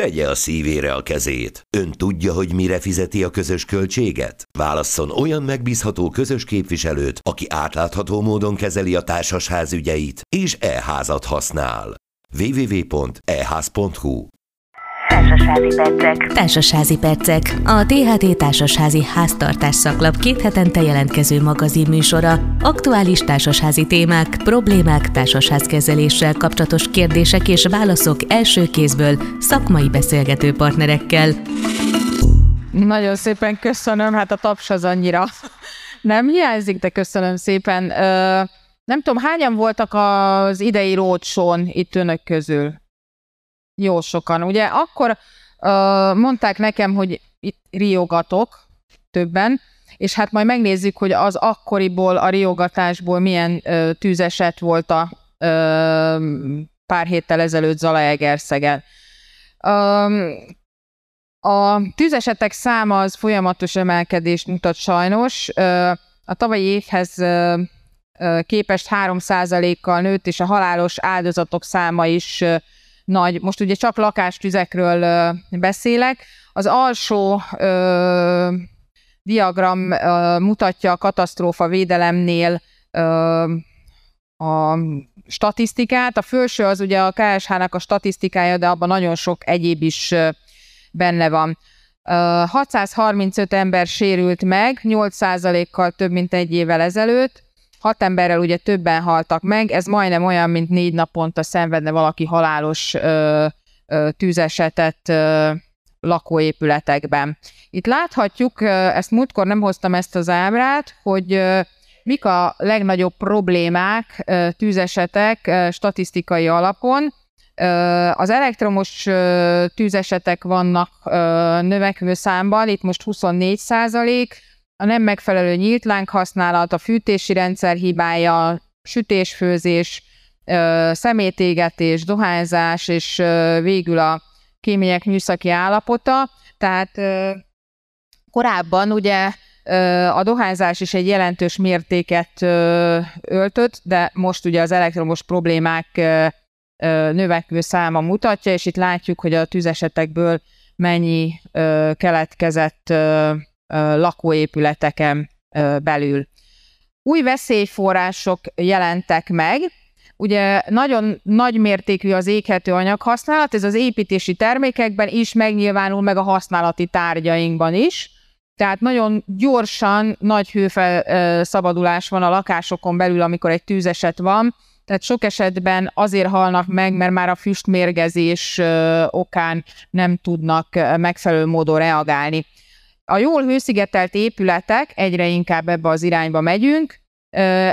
Tegye 0.00 0.28
a 0.28 0.34
szívére 0.34 0.94
a 0.94 1.02
kezét. 1.02 1.66
Ön 1.76 1.90
tudja, 1.90 2.32
hogy 2.32 2.54
mire 2.54 2.80
fizeti 2.80 3.24
a 3.24 3.30
közös 3.30 3.64
költséget? 3.64 4.48
Válasszon 4.58 5.10
olyan 5.10 5.42
megbízható 5.42 6.10
közös 6.10 6.44
képviselőt, 6.44 7.20
aki 7.22 7.46
átlátható 7.48 8.20
módon 8.20 8.54
kezeli 8.54 8.94
a 8.94 9.00
társasház 9.00 9.72
ügyeit, 9.72 10.20
és 10.36 10.56
e-házat 10.60 11.24
használ. 11.24 11.94
www.eház.hu 12.38 14.26
Társasházi 15.32 15.76
percek. 15.76 16.32
Társasházi 16.32 16.98
percek. 16.98 17.42
A 17.64 17.86
THT 17.86 18.36
Társasházi 18.36 19.04
Háztartás 19.04 19.74
szaklap 19.74 20.16
két 20.16 20.40
hetente 20.40 20.82
jelentkező 20.82 21.42
magazin 21.42 21.86
műsora. 21.88 22.38
Aktuális 22.60 23.18
társasházi 23.18 23.86
témák, 23.86 24.36
problémák, 24.44 25.10
társasházkezeléssel 25.10 26.32
kapcsolatos 26.32 26.90
kérdések 26.90 27.48
és 27.48 27.66
válaszok 27.70 28.16
első 28.28 28.66
kézből 28.66 29.22
szakmai 29.38 29.88
beszélgető 29.88 30.52
partnerekkel. 30.52 31.30
Nagyon 32.70 33.16
szépen 33.16 33.58
köszönöm, 33.58 34.12
hát 34.12 34.32
a 34.32 34.36
taps 34.36 34.70
az 34.70 34.84
annyira 34.84 35.24
nem 36.00 36.28
hiányzik, 36.28 36.78
de 36.78 36.88
köszönöm 36.88 37.36
szépen. 37.36 37.90
Ö, 37.90 38.42
nem 38.84 39.02
tudom, 39.02 39.22
hányan 39.22 39.54
voltak 39.54 39.94
az 39.94 40.60
idei 40.60 40.94
rócsón 40.94 41.68
itt 41.72 41.94
önök 41.94 42.24
közül? 42.24 42.81
Jó 43.74 44.00
sokan. 44.00 44.42
Ugye 44.42 44.64
akkor 44.64 45.10
uh, 45.10 45.18
mondták 46.14 46.58
nekem, 46.58 46.94
hogy 46.94 47.20
itt 47.40 47.60
riogatok 47.70 48.60
többen, 49.10 49.60
és 49.96 50.14
hát 50.14 50.30
majd 50.30 50.46
megnézzük, 50.46 50.96
hogy 50.96 51.12
az 51.12 51.36
akkoriból, 51.36 52.16
a 52.16 52.28
riogatásból 52.28 53.18
milyen 53.18 53.62
uh, 53.64 53.90
tűzeset 53.98 54.58
volt 54.58 54.90
a 54.90 55.02
uh, 55.38 56.22
pár 56.86 57.06
héttel 57.06 57.40
ezelőtt 57.40 57.78
Zalaegerszegen. 57.78 58.82
Um, 59.66 60.34
a 61.40 61.80
tűzesetek 61.94 62.52
száma 62.52 63.00
az 63.00 63.14
folyamatos 63.14 63.76
emelkedést 63.76 64.46
mutat 64.46 64.74
sajnos. 64.74 65.48
A 66.24 66.34
tavalyi 66.34 66.64
évhez 66.64 67.14
képest 68.46 68.88
3%-kal 68.90 70.00
nőtt, 70.00 70.26
és 70.26 70.40
a 70.40 70.44
halálos 70.44 70.98
áldozatok 70.98 71.64
száma 71.64 72.06
is 72.06 72.44
nagy. 73.04 73.40
Most 73.40 73.60
ugye 73.60 73.74
csak 73.74 73.96
lakástüzekről 73.96 75.32
beszélek. 75.50 76.24
Az 76.52 76.66
alsó 76.66 77.42
ö, 77.56 78.54
diagram 79.22 79.90
ö, 79.90 80.38
mutatja 80.38 80.92
a 80.92 80.96
katasztrófa 80.96 81.68
védelemnél 81.68 82.62
ö, 82.90 83.54
a 84.36 84.78
statisztikát. 85.26 86.16
A 86.16 86.22
felső 86.22 86.64
az 86.64 86.80
ugye 86.80 87.02
a 87.02 87.12
KSH-nak 87.12 87.74
a 87.74 87.78
statisztikája, 87.78 88.56
de 88.56 88.68
abban 88.68 88.88
nagyon 88.88 89.14
sok 89.14 89.48
egyéb 89.48 89.82
is 89.82 90.14
benne 90.92 91.28
van. 91.28 91.58
635 92.02 93.52
ember 93.52 93.86
sérült 93.86 94.44
meg, 94.44 94.80
8%-kal 94.82 95.90
több, 95.90 96.10
mint 96.10 96.34
egy 96.34 96.52
évvel 96.52 96.80
ezelőtt 96.80 97.42
hat 97.82 98.02
emberrel 98.02 98.40
ugye 98.40 98.56
többen 98.56 99.02
haltak 99.02 99.42
meg, 99.42 99.70
ez 99.70 99.86
majdnem 99.86 100.24
olyan, 100.24 100.50
mint 100.50 100.68
négy 100.68 100.94
naponta 100.94 101.42
szenvedne 101.42 101.90
valaki 101.90 102.24
halálos 102.24 102.94
ö, 102.94 103.46
ö, 103.86 104.08
tűzesetet 104.16 105.08
ö, 105.08 105.50
lakóépületekben. 106.00 107.38
Itt 107.70 107.86
láthatjuk, 107.86 108.62
ezt 108.62 109.10
múltkor 109.10 109.46
nem 109.46 109.60
hoztam 109.60 109.94
ezt 109.94 110.16
az 110.16 110.28
ábrát, 110.28 110.94
hogy 111.02 111.42
mik 112.02 112.24
a 112.24 112.54
legnagyobb 112.58 113.16
problémák, 113.16 114.32
tűzesetek 114.56 115.68
statisztikai 115.70 116.48
alapon. 116.48 117.14
Az 118.12 118.30
elektromos 118.30 119.06
tűzesetek 119.74 120.44
vannak 120.44 120.90
növekvő 121.62 122.14
számban, 122.14 122.68
itt 122.68 122.82
most 122.82 123.02
24 123.02 123.58
százalék, 123.58 124.42
a 124.82 124.84
nem 124.84 125.02
megfelelő 125.02 125.54
nyílt 125.54 125.84
láng 125.84 126.08
használat, 126.08 126.72
a 126.72 126.78
fűtési 126.78 127.32
rendszer 127.32 127.76
hibája, 127.76 128.60
sütésfőzés, 128.82 130.02
szemétégetés, 130.92 132.04
dohányzás, 132.04 132.88
és 132.88 133.16
végül 133.62 133.98
a 133.98 134.22
kémények 134.60 135.04
műszaki 135.04 135.50
állapota. 135.50 136.30
Tehát 136.58 136.90
korábban 138.30 138.92
ugye 138.92 139.30
a 140.10 140.22
dohányzás 140.22 140.80
is 140.80 140.94
egy 140.94 141.06
jelentős 141.06 141.56
mértéket 141.56 142.42
öltött, 143.20 143.80
de 143.82 144.10
most 144.14 144.44
ugye 144.44 144.60
az 144.60 144.72
elektromos 144.72 145.22
problémák 145.22 145.86
növekvő 147.12 147.60
száma 147.60 148.00
mutatja, 148.00 148.52
és 148.52 148.66
itt 148.66 148.76
látjuk, 148.76 149.20
hogy 149.20 149.34
a 149.34 149.44
tüzesetekből 149.44 150.40
mennyi 150.76 151.32
keletkezett 151.96 152.92
lakóépületeken 153.96 155.30
belül. 155.82 156.26
Új 157.02 157.22
veszélyforrások 157.22 158.40
jelentek 158.54 159.28
meg, 159.28 159.60
Ugye 160.16 160.62
nagyon 160.68 161.20
nagy 161.22 161.58
mértékű 161.58 162.12
az 162.12 162.26
éghető 162.26 162.74
anyaghasználat, 162.74 163.54
ez 163.54 163.64
az 163.64 163.74
építési 163.74 164.34
termékekben 164.34 165.08
is 165.08 165.32
megnyilvánul 165.32 166.00
meg 166.00 166.16
a 166.16 166.22
használati 166.22 166.86
tárgyainkban 166.86 167.74
is. 167.74 168.10
Tehát 168.56 168.80
nagyon 168.80 169.22
gyorsan 169.26 170.16
nagy 170.18 170.50
hőfelszabadulás 170.50 172.08
van 172.08 172.22
a 172.22 172.28
lakásokon 172.28 172.96
belül, 172.96 173.20
amikor 173.20 173.50
egy 173.50 173.64
tűzeset 173.64 174.18
van. 174.18 174.54
Tehát 174.84 175.02
sok 175.02 175.24
esetben 175.24 175.90
azért 175.94 176.28
halnak 176.28 176.66
meg, 176.66 176.92
mert 176.92 177.12
már 177.12 177.28
a 177.28 177.34
füstmérgezés 177.34 178.60
okán 179.10 179.64
nem 179.90 180.16
tudnak 180.16 180.68
megfelelő 180.96 181.46
módon 181.46 181.78
reagálni. 181.78 182.46
A 183.12 183.18
jól 183.18 183.42
hőszigetelt 183.42 184.14
épületek, 184.14 184.92
egyre 184.94 185.26
inkább 185.26 185.68
ebbe 185.68 185.88
az 185.88 186.02
irányba 186.02 186.40
megyünk, 186.40 187.00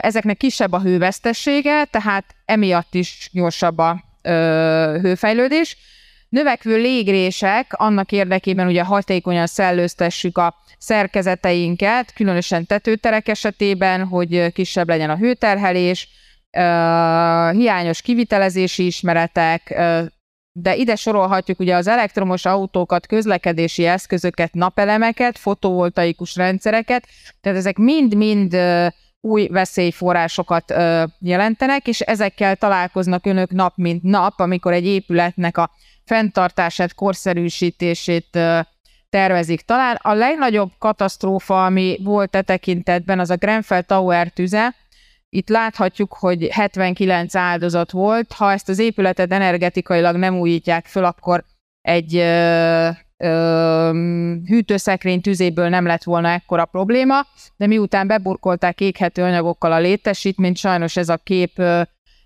ezeknek 0.02 0.38
kisebb 0.38 0.72
a 0.72 0.82
hővesztessége, 0.82 1.86
tehát 1.86 2.26
emiatt 2.46 2.94
is 2.94 3.30
gyorsabb 3.34 3.78
a 3.78 4.04
hőfejlődés. 5.02 5.78
Növekvő 6.30 6.78
légrések 6.78 7.74
annak 7.74 8.12
érdekében 8.12 8.68
ugye 8.68 8.84
hatékonyan 8.84 9.48
szellőztessük 9.48 10.38
a 10.38 10.56
szerkezeteinket, 10.78 12.14
különösen 12.14 12.66
tetőterek 12.66 13.28
esetében, 13.28 14.08
hogy 14.08 14.52
kisebb 14.52 14.88
legyen 14.88 15.10
a 15.10 15.18
hőterhelés, 15.18 16.10
hiányos 17.52 18.02
kivitelezési 18.02 18.86
ismeretek, 18.86 19.82
de 20.52 20.76
ide 20.76 20.96
sorolhatjuk 20.96 21.60
ugye 21.60 21.76
az 21.76 21.88
elektromos 21.88 22.46
autókat, 22.46 23.08
közlekedési 23.08 23.86
eszközöket, 23.86 24.54
napelemeket, 24.54 25.38
fotovoltaikus 25.38 26.36
rendszereket, 26.36 27.08
tehát 27.42 27.58
ezek 27.58 27.78
mind-mind 27.78 28.58
új 29.22 29.48
veszélyforrásokat 29.48 30.74
jelentenek, 31.20 31.88
és 31.88 32.00
ezekkel 32.00 32.56
találkoznak 32.56 33.26
önök 33.26 33.52
nap 33.52 33.74
mint 33.76 34.04
nap, 34.04 34.40
amikor 34.40 34.74
egy 34.74 34.86
épületnek 34.86 35.58
a 35.58 35.72
fenntartását, 36.06 36.96
korszerűsítését 36.96 38.40
tervezik. 39.10 39.62
Talán 39.62 39.98
a 40.02 40.14
legnagyobb 40.14 40.72
katasztrófa, 40.78 41.66
ami 41.66 41.98
volt 42.04 42.36
e 42.36 42.42
tekintetben, 42.42 43.20
az 43.20 43.30
a 43.30 43.36
Grenfell 43.36 43.82
Tower 43.82 44.30
tüze, 44.30 44.76
itt 45.30 45.50
láthatjuk, 45.50 46.14
hogy 46.14 46.48
79 46.52 47.36
áldozat 47.36 47.92
volt. 47.92 48.34
Ha 48.34 48.52
ezt 48.52 48.70
az 48.70 48.80
épületet 48.80 49.32
energetikailag 49.32 50.16
nem 50.16 50.40
újítják 50.40 50.86
föl, 50.86 51.06
akkor 51.06 51.44
egy 51.82 52.16
ö, 52.16 52.90
ö, 53.18 53.90
hűtőszekrény 54.46 55.22
tüzéből 55.22 55.70
nem 55.70 55.86
lett 55.86 56.04
volna 56.04 56.30
ekkora 56.30 56.66
probléma, 56.66 57.26
de 57.58 57.68
miután 57.68 58.08
beburkolták 58.08 58.82
éghető 58.82 59.24
anyagokkal 59.24 59.72
a 59.72 59.80
létesítményt, 59.80 60.58
sajnos 60.58 60.98
ez 60.98 61.10
a 61.10 61.18
kép 61.18 61.52
ö, 61.56 61.82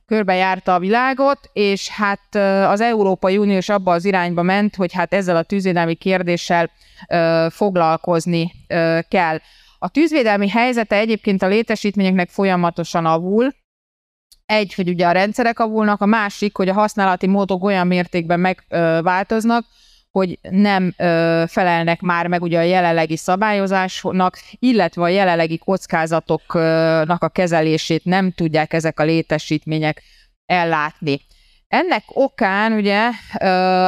körbejárta 0.05 0.73
a 0.73 0.79
világot, 0.79 1.49
és 1.53 1.89
hát 1.89 2.35
az 2.69 2.81
Európai 2.81 3.37
Unió 3.37 3.57
is 3.57 3.69
abba 3.69 3.91
az 3.91 4.05
irányba 4.05 4.41
ment, 4.41 4.75
hogy 4.75 4.93
hát 4.93 5.13
ezzel 5.13 5.35
a 5.35 5.43
tűzvédelmi 5.43 5.95
kérdéssel 5.95 6.69
ö, 7.07 7.47
foglalkozni 7.49 8.51
ö, 8.67 8.99
kell. 9.07 9.39
A 9.83 9.89
tűzvédelmi 9.89 10.49
helyzete 10.49 10.95
egyébként 10.95 11.41
a 11.41 11.47
létesítményeknek 11.47 12.29
folyamatosan 12.29 13.05
avul, 13.05 13.53
egy, 14.45 14.73
hogy 14.73 14.89
ugye 14.89 15.07
a 15.07 15.11
rendszerek 15.11 15.59
avulnak, 15.59 16.01
a 16.01 16.05
másik, 16.05 16.57
hogy 16.57 16.69
a 16.69 16.73
használati 16.73 17.27
módok 17.27 17.63
olyan 17.63 17.87
mértékben 17.87 18.39
megváltoznak, 18.39 19.65
hogy 20.11 20.39
nem 20.41 20.93
ö, 20.97 21.43
felelnek 21.47 22.01
már 22.01 22.27
meg 22.27 22.41
ugye 22.41 22.57
a 22.59 22.61
jelenlegi 22.61 23.17
szabályozásnak, 23.17 24.37
illetve 24.59 25.01
a 25.01 25.07
jelenlegi 25.07 25.57
kockázatoknak 25.57 27.23
a 27.23 27.29
kezelését 27.29 28.05
nem 28.05 28.31
tudják 28.31 28.73
ezek 28.73 28.99
a 28.99 29.03
létesítmények 29.03 30.01
ellátni. 30.45 31.21
Ennek 31.67 32.03
okán 32.07 32.71
ugye, 32.71 33.09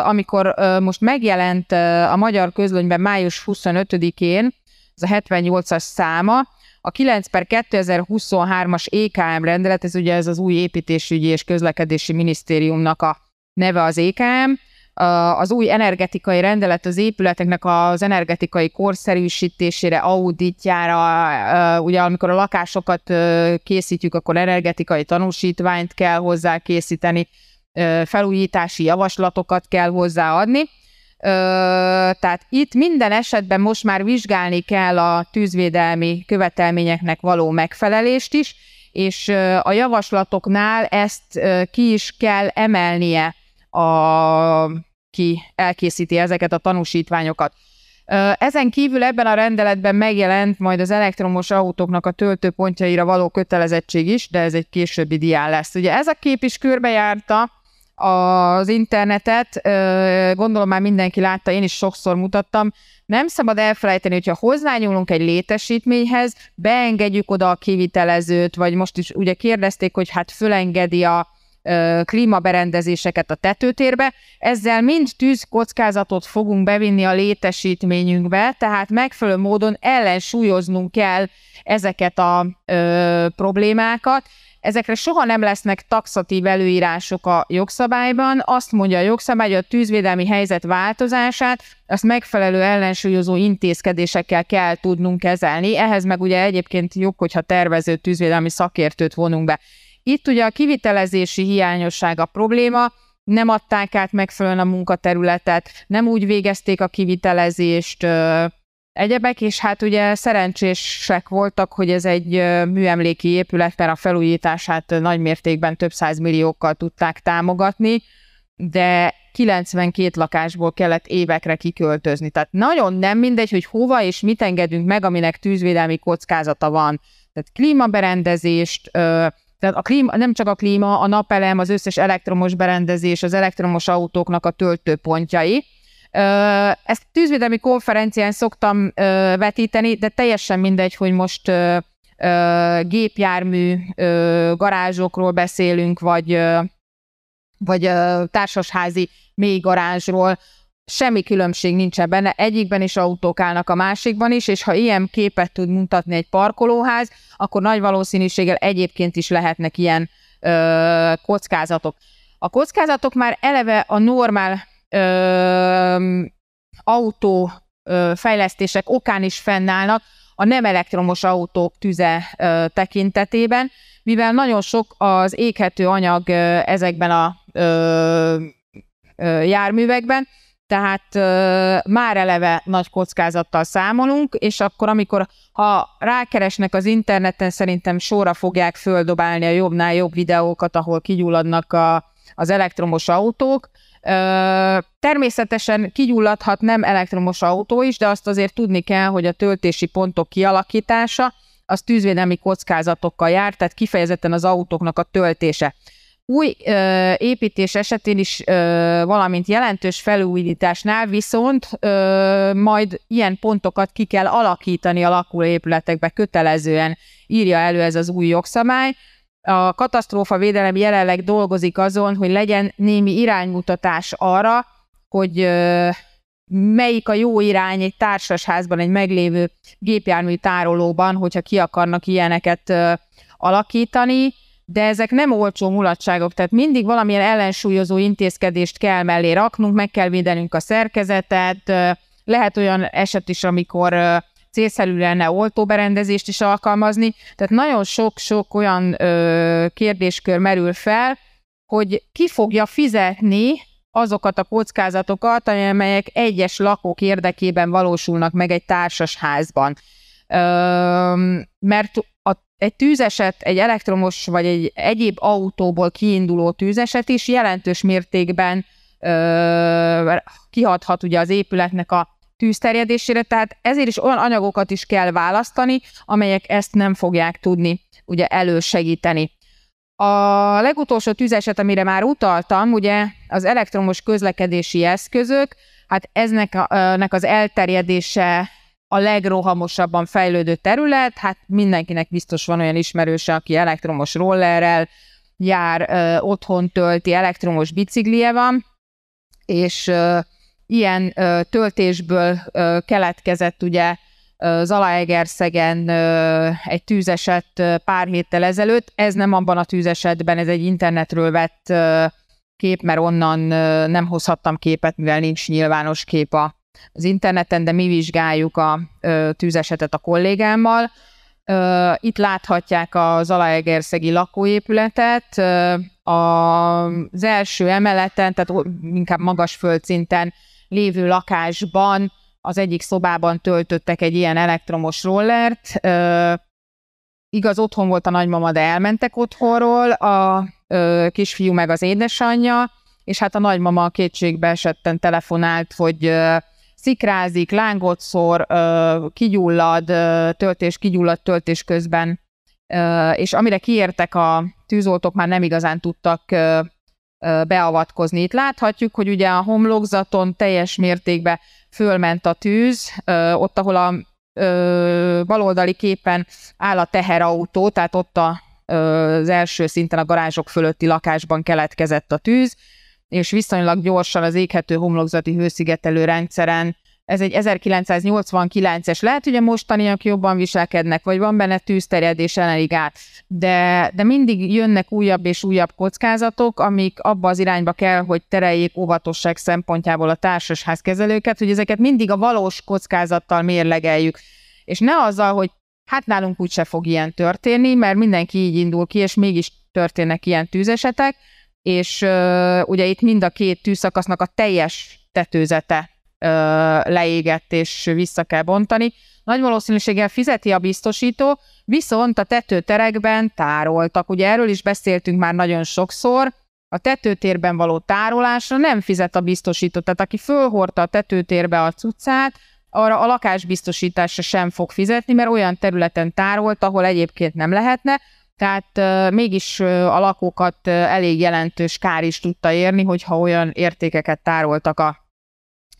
amikor 0.03 0.53
most 0.79 1.01
megjelent 1.01 1.71
a 2.11 2.15
magyar 2.15 2.51
közlönyben 2.51 3.01
május 3.01 3.43
25-én 3.45 4.53
ez 4.95 5.11
a 5.11 5.21
78-as 5.21 5.79
száma, 5.79 6.47
a 6.81 6.91
9 6.91 7.27
per 7.27 7.47
2023-as 7.49 8.87
EKM 9.03 9.43
rendelet, 9.43 9.83
ez 9.83 9.95
ugye 9.95 10.13
ez 10.13 10.27
az 10.27 10.37
új 10.37 10.53
építésügyi 10.53 11.27
és 11.27 11.43
közlekedési 11.43 12.13
minisztériumnak 12.13 13.01
a 13.01 13.17
neve 13.53 13.83
az 13.83 13.97
EKM, 13.97 14.51
az 15.37 15.51
új 15.51 15.71
energetikai 15.71 16.39
rendelet 16.41 16.85
az 16.85 16.97
épületeknek 16.97 17.65
az 17.65 18.01
energetikai 18.01 18.69
korszerűsítésére, 18.69 19.97
auditjára, 19.97 21.81
ugye 21.81 22.01
amikor 22.01 22.29
a 22.29 22.35
lakásokat 22.35 23.13
készítjük, 23.63 24.15
akkor 24.15 24.37
energetikai 24.37 25.03
tanúsítványt 25.03 25.93
kell 25.93 26.17
hozzá 26.17 26.57
készíteni, 26.57 27.27
felújítási 28.05 28.83
javaslatokat 28.83 29.67
kell 29.67 29.89
hozzáadni. 29.89 30.61
Tehát 32.19 32.45
itt 32.49 32.73
minden 32.73 33.11
esetben 33.11 33.61
most 33.61 33.83
már 33.83 34.03
vizsgálni 34.03 34.61
kell 34.61 34.99
a 34.99 35.27
tűzvédelmi 35.31 36.23
követelményeknek 36.27 37.21
való 37.21 37.49
megfelelést 37.49 38.33
is, 38.33 38.55
és 38.91 39.27
a 39.61 39.71
javaslatoknál 39.71 40.85
ezt 40.85 41.39
ki 41.71 41.93
is 41.93 42.15
kell 42.19 42.47
emelnie 42.47 43.35
a, 43.69 44.69
ki 45.09 45.41
elkészíti 45.55 46.17
ezeket 46.17 46.53
a 46.53 46.57
tanúsítványokat. 46.57 47.53
Ezen 48.37 48.69
kívül 48.69 49.03
ebben 49.03 49.25
a 49.25 49.33
rendeletben 49.33 49.95
megjelent 49.95 50.59
majd 50.59 50.79
az 50.79 50.91
elektromos 50.91 51.51
autóknak 51.51 52.05
a 52.05 52.11
töltőpontjaira 52.11 53.05
való 53.05 53.29
kötelezettség 53.29 54.07
is, 54.07 54.29
de 54.29 54.39
ez 54.39 54.53
egy 54.53 54.69
későbbi 54.69 55.17
dián 55.17 55.49
lesz. 55.49 55.75
Ugye 55.75 55.93
ez 55.93 56.07
a 56.07 56.13
kép 56.19 56.43
is 56.43 56.57
körbejárta 56.57 57.51
az 57.95 58.67
internetet, 58.67 59.61
gondolom 60.35 60.67
már 60.67 60.81
mindenki 60.81 61.19
látta, 61.19 61.51
én 61.51 61.63
is 61.63 61.73
sokszor 61.73 62.15
mutattam, 62.15 62.71
nem 63.05 63.27
szabad 63.27 63.57
elfelejteni, 63.57 64.13
hogyha 64.13 64.37
hozzányúlunk 64.39 65.11
egy 65.11 65.21
létesítményhez, 65.21 66.35
beengedjük 66.55 67.31
oda 67.31 67.49
a 67.49 67.55
kivitelezőt, 67.55 68.55
vagy 68.55 68.73
most 68.73 68.97
is 68.97 69.09
ugye 69.09 69.33
kérdezték, 69.33 69.95
hogy 69.95 70.09
hát 70.09 70.31
fölengedi 70.31 71.03
a 71.03 71.27
klímaberendezéseket 72.03 73.31
a 73.31 73.35
tetőtérbe, 73.35 74.13
ezzel 74.37 74.81
mind 74.81 75.07
tűzkockázatot 75.17 76.25
fogunk 76.25 76.63
bevinni 76.63 77.03
a 77.03 77.13
létesítményünkbe, 77.13 78.55
tehát 78.59 78.89
megfelelő 78.89 79.37
módon 79.37 79.77
ellensúlyoznunk 79.79 80.91
kell 80.91 81.25
ezeket 81.63 82.19
a 82.19 82.45
ö, 82.65 83.27
problémákat, 83.35 84.23
Ezekre 84.65 84.95
soha 84.95 85.23
nem 85.23 85.41
lesznek 85.41 85.87
taxatív 85.87 86.45
előírások 86.45 87.25
a 87.25 87.45
jogszabályban. 87.49 88.41
Azt 88.45 88.71
mondja 88.71 88.97
a 88.97 89.01
jogszabály, 89.01 89.47
hogy 89.47 89.57
a 89.57 89.67
tűzvédelmi 89.69 90.27
helyzet 90.27 90.63
változását 90.63 91.63
azt 91.87 92.03
megfelelő 92.03 92.61
ellensúlyozó 92.61 93.35
intézkedésekkel 93.35 94.45
kell 94.45 94.75
tudnunk 94.75 95.19
kezelni. 95.19 95.77
Ehhez 95.77 96.03
meg 96.03 96.21
ugye 96.21 96.43
egyébként 96.43 96.93
jobb, 96.93 97.13
hogyha 97.17 97.41
tervező 97.41 97.95
tűzvédelmi 97.95 98.49
szakértőt 98.49 99.13
vonunk 99.13 99.45
be. 99.45 99.59
Itt 100.03 100.27
ugye 100.27 100.45
a 100.45 100.49
kivitelezési 100.49 101.43
hiányosság 101.43 102.19
a 102.19 102.25
probléma, 102.25 102.91
nem 103.23 103.49
adták 103.49 103.95
át 103.95 104.11
megfelelően 104.11 104.67
a 104.67 104.69
munkaterületet, 104.69 105.69
nem 105.87 106.07
úgy 106.07 106.25
végezték 106.25 106.81
a 106.81 106.87
kivitelezést, 106.87 108.03
egyebek, 108.95 109.41
és 109.41 109.59
hát 109.59 109.81
ugye 109.81 110.15
szerencsések 110.15 111.29
voltak, 111.29 111.73
hogy 111.73 111.89
ez 111.89 112.05
egy 112.05 112.29
műemléki 112.67 113.27
épület, 113.27 113.73
mert 113.77 113.91
a 113.91 113.95
felújítását 113.95 114.89
nagy 114.99 115.19
mértékben 115.19 115.77
több 115.77 115.91
milliókkal 116.21 116.73
tudták 116.73 117.19
támogatni, 117.19 118.01
de 118.55 119.13
92 119.31 120.09
lakásból 120.19 120.73
kellett 120.73 121.07
évekre 121.07 121.55
kiköltözni. 121.55 122.29
Tehát 122.29 122.51
nagyon 122.51 122.93
nem 122.93 123.17
mindegy, 123.17 123.49
hogy 123.49 123.65
hova 123.65 124.01
és 124.01 124.19
mit 124.19 124.41
engedünk 124.41 124.85
meg, 124.85 125.05
aminek 125.05 125.37
tűzvédelmi 125.37 125.97
kockázata 125.97 126.69
van. 126.69 127.01
Tehát 127.33 127.51
klímaberendezést, 127.53 128.91
tehát 128.91 129.75
a 129.75 129.81
klíma, 129.81 130.17
nem 130.17 130.33
csak 130.33 130.47
a 130.47 130.55
klíma, 130.55 130.99
a 130.99 131.07
napelem, 131.07 131.59
az 131.59 131.69
összes 131.69 131.97
elektromos 131.97 132.55
berendezés, 132.55 133.23
az 133.23 133.33
elektromos 133.33 133.87
autóknak 133.87 134.45
a 134.45 134.51
töltőpontjai, 134.51 135.65
ezt 136.83 137.03
tűzvédelmi 137.11 137.57
konferencián 137.57 138.31
szoktam 138.31 138.91
vetíteni, 139.37 139.95
de 139.95 140.09
teljesen 140.09 140.59
mindegy, 140.59 140.95
hogy 140.95 141.11
most 141.11 141.51
gépjármű 142.81 143.77
garázsokról 144.55 145.31
beszélünk, 145.31 145.99
vagy, 145.99 146.41
vagy 147.57 147.81
társasházi 148.31 149.09
mély 149.33 149.59
garázsról, 149.59 150.37
semmi 150.85 151.23
különbség 151.23 151.75
nincsen 151.75 152.09
benne, 152.09 152.31
egyikben 152.37 152.81
is 152.81 152.97
autók 152.97 153.39
állnak, 153.39 153.69
a 153.69 153.75
másikban 153.75 154.31
is, 154.31 154.47
és 154.47 154.63
ha 154.63 154.73
ilyen 154.73 155.09
képet 155.11 155.51
tud 155.51 155.69
mutatni 155.69 156.15
egy 156.15 156.29
parkolóház, 156.29 157.11
akkor 157.35 157.61
nagy 157.61 157.79
valószínűséggel 157.79 158.55
egyébként 158.55 159.15
is 159.15 159.29
lehetnek 159.29 159.77
ilyen 159.77 160.09
ö, 160.39 161.13
kockázatok. 161.25 161.95
A 162.39 162.49
kockázatok 162.49 163.13
már 163.13 163.37
eleve 163.41 163.85
a 163.87 163.97
normál 163.97 164.67
ö, 164.95 166.13
okán 168.83 169.23
is 169.23 169.39
fennállnak 169.39 170.01
a 170.35 170.43
nem 170.43 170.65
elektromos 170.65 171.23
autók 171.23 171.73
tüze 171.79 172.33
ö, 172.37 172.65
tekintetében, 172.73 173.71
mivel 174.03 174.31
nagyon 174.31 174.61
sok 174.61 174.95
az 174.97 175.37
éghető 175.37 175.87
anyag 175.87 176.29
ö, 176.29 176.59
ezekben 176.65 177.11
a 177.11 177.35
ö, 177.51 178.43
ö, 179.15 179.41
járművekben, 179.41 180.27
tehát 180.67 181.15
ö, 181.15 181.77
már 181.89 182.17
eleve 182.17 182.61
nagy 182.65 182.89
kockázattal 182.89 183.63
számolunk, 183.63 184.33
és 184.33 184.59
akkor, 184.59 184.89
amikor 184.89 185.27
ha 185.51 185.89
rákeresnek 185.99 186.73
az 186.73 186.85
interneten, 186.85 187.49
szerintem 187.49 187.97
sorra 187.99 188.33
fogják 188.33 188.75
földobálni 188.75 189.45
a 189.45 189.49
jobbnál 189.49 189.93
jobb 189.93 190.13
videókat, 190.13 190.75
ahol 190.75 191.01
kigyulladnak 191.01 191.73
a, 191.73 192.13
az 192.35 192.49
elektromos 192.49 193.07
autók, 193.07 193.69
Természetesen 194.99 195.91
kigyulladhat 195.91 196.61
nem 196.61 196.83
elektromos 196.83 197.41
autó 197.41 197.81
is, 197.81 197.97
de 197.97 198.07
azt 198.07 198.27
azért 198.27 198.53
tudni 198.53 198.81
kell, 198.81 199.07
hogy 199.07 199.25
a 199.25 199.31
töltési 199.31 199.85
pontok 199.85 200.29
kialakítása 200.29 201.33
az 201.65 201.81
tűzvédelmi 201.81 202.37
kockázatokkal 202.37 203.29
jár, 203.29 203.53
tehát 203.53 203.73
kifejezetten 203.73 204.33
az 204.33 204.45
autóknak 204.45 204.99
a 204.99 205.03
töltése. 205.03 205.75
Új 206.25 206.55
ö, 206.65 207.13
építés 207.17 207.75
esetén 207.75 208.17
is, 208.17 208.41
ö, 208.45 208.53
valamint 209.05 209.47
jelentős 209.47 210.01
felújításnál 210.01 211.05
viszont 211.05 211.69
ö, 211.79 212.51
majd 212.53 212.99
ilyen 213.07 213.37
pontokat 213.39 213.91
ki 213.91 214.05
kell 214.05 214.27
alakítani 214.27 215.03
a 215.03 215.09
lakóépületekbe 215.09 216.09
kötelezően, 216.09 216.97
írja 217.27 217.57
elő 217.57 217.81
ez 217.81 217.95
az 217.95 218.09
új 218.09 218.27
jogszabály, 218.27 218.95
a 219.45 219.73
katasztrófa 219.73 220.37
védelem 220.37 220.75
jelenleg 220.75 221.23
dolgozik 221.23 221.77
azon, 221.77 222.15
hogy 222.15 222.29
legyen 222.29 222.73
némi 222.75 223.19
iránymutatás 223.19 224.13
arra, 224.17 224.65
hogy 225.07 225.49
melyik 226.51 227.09
a 227.09 227.13
jó 227.13 227.39
irány 227.39 227.81
egy 227.81 227.95
társasházban, 227.97 228.79
egy 228.79 228.89
meglévő 228.89 229.51
gépjármű 229.79 230.35
tárolóban, 230.35 231.15
hogyha 231.15 231.41
ki 231.41 231.57
akarnak 231.57 232.07
ilyeneket 232.07 232.73
alakítani, 233.37 234.33
de 234.65 234.83
ezek 234.83 235.11
nem 235.11 235.31
olcsó 235.31 235.69
mulatságok, 235.69 236.33
tehát 236.33 236.51
mindig 236.51 236.85
valamilyen 236.85 237.21
ellensúlyozó 237.21 237.97
intézkedést 237.97 238.77
kell 238.77 239.03
mellé 239.03 239.31
raknunk, 239.31 239.75
meg 239.75 239.91
kell 239.91 240.09
védenünk 240.09 240.53
a 240.53 240.59
szerkezetet, 240.59 241.71
lehet 242.23 242.57
olyan 242.57 242.83
eset 242.83 243.29
is, 243.29 243.43
amikor 243.43 243.93
célszerű 244.55 244.97
lenne 244.97 245.31
oltóberendezést 245.31 246.27
is 246.27 246.41
alkalmazni. 246.41 247.13
Tehát 247.35 247.53
nagyon 247.53 247.83
sok-sok 247.83 248.53
olyan 248.53 249.01
ö, 249.01 249.67
kérdéskör 249.73 250.37
merül 250.37 250.73
fel, 250.73 251.17
hogy 251.65 252.03
ki 252.11 252.27
fogja 252.27 252.65
fizetni 252.65 253.53
azokat 253.91 254.39
a 254.39 254.43
kockázatokat, 254.43 255.47
amelyek 255.47 256.05
egyes 256.13 256.57
lakók 256.57 257.01
érdekében 257.01 257.69
valósulnak 257.69 258.31
meg 258.31 258.51
egy 258.51 258.65
társas 258.65 259.15
házban. 259.15 259.75
Mert 261.59 261.91
a, 262.21 262.31
egy 262.57 262.75
tűzeset, 262.75 263.35
egy 263.39 263.57
elektromos 263.57 264.25
vagy 264.25 264.45
egy 264.45 264.71
egyéb 264.75 265.15
autóból 265.19 265.91
kiinduló 265.91 266.51
tűzeset 266.51 267.09
is 267.09 267.27
jelentős 267.27 267.81
mértékben 267.81 268.65
ö, 268.99 270.15
kihathat 270.49 271.03
ugye 271.03 271.19
az 271.19 271.29
épületnek 271.29 271.91
a 271.91 272.14
tűzterjedésére, 272.37 273.21
tehát 273.21 273.57
ezért 273.61 273.87
is 273.87 274.03
olyan 274.03 274.17
anyagokat 274.17 274.71
is 274.71 274.85
kell 274.85 275.11
választani, 275.11 275.79
amelyek 276.05 276.49
ezt 276.49 276.73
nem 276.73 276.93
fogják 276.93 277.39
tudni 277.39 277.81
ugye 278.05 278.25
elősegíteni. 278.25 279.31
A 279.95 280.61
legutolsó 280.61 281.11
tűzeset, 281.11 281.59
amire 281.59 281.83
már 281.83 282.03
utaltam, 282.03 282.73
ugye 282.73 283.07
az 283.27 283.43
elektromos 283.43 284.01
közlekedési 284.01 284.83
eszközök, 284.83 285.55
hát 285.87 286.09
eznek 286.13 286.55
a, 286.55 286.95
nek 286.95 287.13
az 287.13 287.23
elterjedése 287.23 288.49
a 288.87 288.97
legrohamosabban 288.97 290.05
fejlődő 290.05 290.55
terület, 290.55 291.17
hát 291.17 291.37
mindenkinek 291.45 292.07
biztos 292.09 292.45
van 292.45 292.59
olyan 292.59 292.75
ismerőse, 292.75 293.35
aki 293.35 293.55
elektromos 293.55 294.13
rollerrel 294.13 294.89
jár, 295.37 295.89
ö, 295.89 296.19
otthon 296.19 296.69
tölti, 296.69 297.13
elektromos 297.13 297.71
biciklije 297.71 298.31
van, 298.31 298.65
és 299.45 299.87
ö, 299.87 300.19
ilyen 300.65 301.11
ö, 301.15 301.39
töltésből 301.49 302.39
ö, 302.51 302.77
keletkezett 302.85 303.63
ugye 303.63 303.95
Zalaegerszegen 304.63 305.89
egy 306.63 306.83
tűzeset 306.83 307.45
pár 307.85 308.07
héttel 308.07 308.43
ezelőtt. 308.43 308.91
Ez 308.95 309.13
nem 309.13 309.33
abban 309.33 309.57
a 309.57 309.63
tűzesetben, 309.63 310.37
ez 310.37 310.47
egy 310.47 310.63
internetről 310.63 311.31
vett 311.31 311.73
kép, 312.55 312.81
mert 312.81 312.99
onnan 312.99 313.39
nem 313.89 314.07
hozhattam 314.07 314.55
képet, 314.55 314.97
mivel 314.97 315.19
nincs 315.19 315.47
nyilvános 315.47 316.03
kép 316.03 316.33
a, 316.33 316.55
az 316.93 317.03
interneten, 317.03 317.63
de 317.63 317.71
mi 317.71 317.87
vizsgáljuk 317.87 318.57
a 318.57 318.79
tűzesetet 319.31 319.93
a 319.93 319.97
kollégámmal. 319.97 320.91
Itt 321.99 322.17
láthatják 322.17 322.95
a 322.95 323.19
Zalaegerszegi 323.23 324.11
lakóépületet, 324.11 325.37
az 326.03 327.23
első 327.23 327.69
emeleten, 327.69 328.33
tehát 328.33 328.65
inkább 328.81 329.19
magas 329.19 329.55
földszinten 329.55 330.33
lévő 330.75 331.07
lakásban 331.07 332.11
az 332.41 332.57
egyik 332.57 332.81
szobában 332.81 333.41
töltöttek 333.41 334.01
egy 334.01 334.15
ilyen 334.15 334.37
elektromos 334.37 335.03
rollert. 335.03 335.73
Igaz, 337.29 337.59
otthon 337.59 337.87
volt 337.87 338.07
a 338.07 338.09
nagymama, 338.09 338.51
de 338.51 338.59
elmentek 338.59 339.17
otthonról, 339.17 339.91
a 339.91 340.45
kisfiú 341.09 341.53
meg 341.53 341.69
az 341.69 341.81
édesanyja, 341.81 342.71
és 343.03 343.19
hát 343.19 343.35
a 343.35 343.39
nagymama 343.39 343.89
kétségbe 343.89 344.47
esetten 344.47 344.99
telefonált, 344.99 345.73
hogy 345.73 346.13
szikrázik, 346.75 347.51
lángot 347.51 347.99
szor, 347.99 348.47
kigyullad, 349.13 349.85
töltés, 350.37 350.77
kigyullad 350.77 351.21
töltés 351.21 351.63
közben, 351.63 352.19
és 353.13 353.33
amire 353.33 353.57
kiértek 353.57 354.15
a 354.15 354.43
tűzoltók, 354.65 355.13
már 355.13 355.27
nem 355.27 355.43
igazán 355.43 355.79
tudtak 355.79 356.21
beavatkozni. 357.19 358.21
Itt 358.21 358.33
láthatjuk, 358.33 358.95
hogy 358.95 359.09
ugye 359.09 359.29
a 359.29 359.43
homlokzaton 359.43 360.35
teljes 360.35 360.75
mértékben 360.75 361.39
fölment 361.69 362.25
a 362.25 362.33
tűz, 362.33 362.91
ott, 363.33 363.57
ahol 363.57 363.75
a 363.75 363.93
baloldali 365.25 365.73
képen 365.73 366.27
áll 366.57 366.79
a 366.79 366.85
teherautó, 366.85 367.69
tehát 367.69 367.95
ott 367.95 368.17
a, 368.17 368.41
az 368.73 369.29
első 369.29 369.67
szinten 369.67 369.99
a 369.99 370.05
garázsok 370.05 370.49
fölötti 370.49 370.85
lakásban 370.85 371.43
keletkezett 371.43 372.11
a 372.11 372.17
tűz, 372.17 372.55
és 373.07 373.31
viszonylag 373.31 373.81
gyorsan 373.81 374.23
az 374.23 374.35
éghető 374.35 374.75
homlokzati 374.75 375.35
hőszigetelő 375.35 376.05
rendszeren 376.05 376.75
ez 377.05 377.21
egy 377.21 377.31
1989-es, 377.35 379.01
lehet, 379.01 379.23
hogy 379.23 379.35
a 379.35 379.41
mostaniak 379.41 380.03
jobban 380.03 380.37
viselkednek, 380.37 381.03
vagy 381.03 381.17
van 381.17 381.37
benne 381.37 381.57
tűzterjedés 381.57 382.37
elég 382.37 382.73
át, 382.73 382.97
de, 383.27 383.91
de 383.95 384.03
mindig 384.03 384.53
jönnek 384.53 384.91
újabb 384.91 385.25
és 385.25 385.43
újabb 385.43 385.71
kockázatok, 385.75 386.59
amik 386.59 386.99
abba 386.99 387.29
az 387.29 387.39
irányba 387.39 387.71
kell, 387.71 388.03
hogy 388.03 388.23
tereljék 388.29 388.77
óvatosság 388.77 389.37
szempontjából 389.37 390.09
a 390.09 390.15
társasházkezelőket, 390.15 391.37
hogy 391.37 391.49
ezeket 391.49 391.77
mindig 391.77 392.11
a 392.11 392.17
valós 392.17 392.61
kockázattal 392.61 393.41
mérlegeljük, 393.41 394.19
és 394.63 394.79
ne 394.79 395.03
azzal, 395.03 395.33
hogy 395.33 395.51
hát 395.85 396.05
nálunk 396.05 396.39
úgyse 396.39 396.63
fog 396.63 396.85
ilyen 396.85 397.13
történni, 397.13 397.73
mert 397.73 397.97
mindenki 397.97 398.37
így 398.37 398.55
indul 398.55 398.87
ki, 398.87 398.99
és 398.99 399.13
mégis 399.13 399.51
történnek 399.71 400.25
ilyen 400.25 400.47
tűzesetek, 400.47 401.15
és 401.61 402.01
uh, 402.01 402.69
ugye 402.69 402.85
itt 402.85 403.01
mind 403.01 403.23
a 403.23 403.29
két 403.29 403.61
tűzszakasznak 403.61 404.21
a 404.21 404.25
teljes 404.35 404.99
tetőzete 405.11 405.94
leégett 406.83 407.53
és 407.53 407.83
vissza 407.93 408.23
kell 408.23 408.41
bontani. 408.41 408.93
Nagy 409.23 409.41
valószínűséggel 409.41 410.09
fizeti 410.09 410.51
a 410.51 410.59
biztosító, 410.59 411.39
viszont 411.65 412.19
a 412.19 412.23
tetőterekben 412.23 413.31
tároltak. 413.35 414.09
Ugye 414.09 414.27
erről 414.27 414.49
is 414.49 414.61
beszéltünk 414.61 415.19
már 415.19 415.33
nagyon 415.33 415.63
sokszor, 415.63 416.33
a 416.69 416.77
tetőtérben 416.77 417.57
való 417.57 417.79
tárolásra 417.79 418.57
nem 418.57 418.81
fizet 418.81 419.15
a 419.15 419.21
biztosító. 419.21 419.79
Tehát 419.79 420.01
aki 420.01 420.17
fölhordta 420.17 420.81
a 420.81 420.85
tetőtérbe 420.85 421.61
a 421.61 421.71
cuccát, 421.71 422.33
arra 422.69 422.99
a 422.99 423.05
lakásbiztosításra 423.05 424.21
sem 424.21 424.49
fog 424.49 424.71
fizetni, 424.71 425.13
mert 425.13 425.29
olyan 425.29 425.57
területen 425.57 426.13
tárolt, 426.13 426.63
ahol 426.63 426.85
egyébként 426.85 427.33
nem 427.33 427.51
lehetne, 427.51 428.01
tehát 428.37 428.65
uh, 428.77 429.11
mégis 429.11 429.59
uh, 429.59 429.67
a 429.95 429.99
lakókat 429.99 430.57
uh, 430.65 430.73
elég 430.73 431.19
jelentős 431.19 431.77
kár 431.77 432.03
is 432.03 432.19
tudta 432.19 432.51
érni, 432.51 432.83
hogyha 432.83 433.19
olyan 433.19 433.51
értékeket 433.53 434.19
tároltak 434.23 434.79
a 434.79 435.04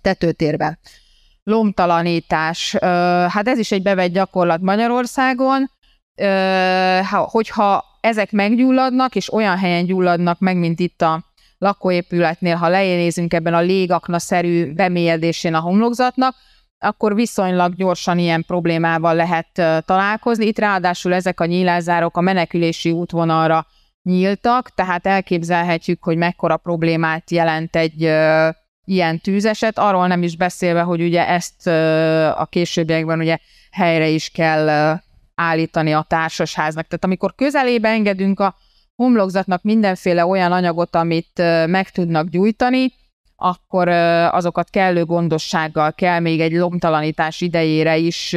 tetőtérbe. 0.06 0.80
Lomtalanítás, 1.44 2.76
hát 3.30 3.48
ez 3.48 3.58
is 3.58 3.72
egy 3.72 3.82
bevett 3.82 4.12
gyakorlat 4.12 4.62
Magyarországon, 4.62 5.70
hogyha 7.08 7.84
ezek 8.02 8.32
meggyulladnak, 8.32 9.16
és 9.16 9.34
olyan 9.34 9.58
helyen 9.58 9.86
gyulladnak 9.86 10.40
meg, 10.40 10.58
mint 10.58 10.80
itt 10.80 11.02
a 11.02 11.24
lakóépületnél, 11.58 12.56
ha 12.56 12.68
lenézünk 12.68 13.34
ebben 13.34 13.54
a 13.54 13.60
légakna-szerű 13.60 14.74
bemélyedésén 14.74 15.54
a 15.54 15.60
homlokzatnak, 15.60 16.36
akkor 16.78 17.16
viszonylag 17.16 17.76
gyorsan 17.76 18.18
ilyen 18.18 18.44
problémával 18.48 19.16
lehet 19.16 19.84
találkozni. 19.86 20.46
Itt 20.46 20.60
ráadásul 20.60 21.14
ezek 21.14 21.40
a 21.40 21.46
nyílázárok 21.46 22.18
a 22.18 22.22
menekülési 22.22 22.92
útvonalra 22.92 23.66
nyíltak, 24.04 24.70
tehát 24.70 25.08
elképzelhetjük, 25.08 26.04
hogy 26.04 26.18
mekkora 26.18 26.58
problémát 26.58 27.32
jelent 27.32 27.76
egy 27.76 28.12
ilyen 28.86 29.20
tűzeset, 29.20 29.78
arról 29.78 30.08
nem 30.08 30.24
is 30.24 30.38
beszélve, 30.38 30.82
hogy 30.82 31.02
ugye 31.02 31.28
ezt 31.28 31.68
a 32.38 32.48
későbbiekben 32.50 33.20
ugye 33.20 33.38
helyre 33.72 34.08
is 34.08 34.30
kell 34.30 35.00
állítani 35.36 35.94
a 35.94 36.06
társasháznak. 36.08 36.88
Tehát 36.88 37.04
amikor 37.04 37.36
közelébe 37.36 37.90
engedünk 37.90 38.40
a 38.40 38.56
homlokzatnak 38.96 39.64
mindenféle 39.64 40.26
olyan 40.26 40.52
anyagot, 40.52 40.96
amit 40.96 41.38
meg 41.66 41.90
tudnak 41.90 42.30
gyújtani, 42.30 42.94
akkor 43.36 43.88
azokat 44.32 44.70
kellő 44.70 45.06
gondossággal 45.06 45.94
kell 45.94 46.20
még 46.20 46.40
egy 46.40 46.54
lomtalanítás 46.54 47.42
idejére 47.42 47.98
is 47.98 48.36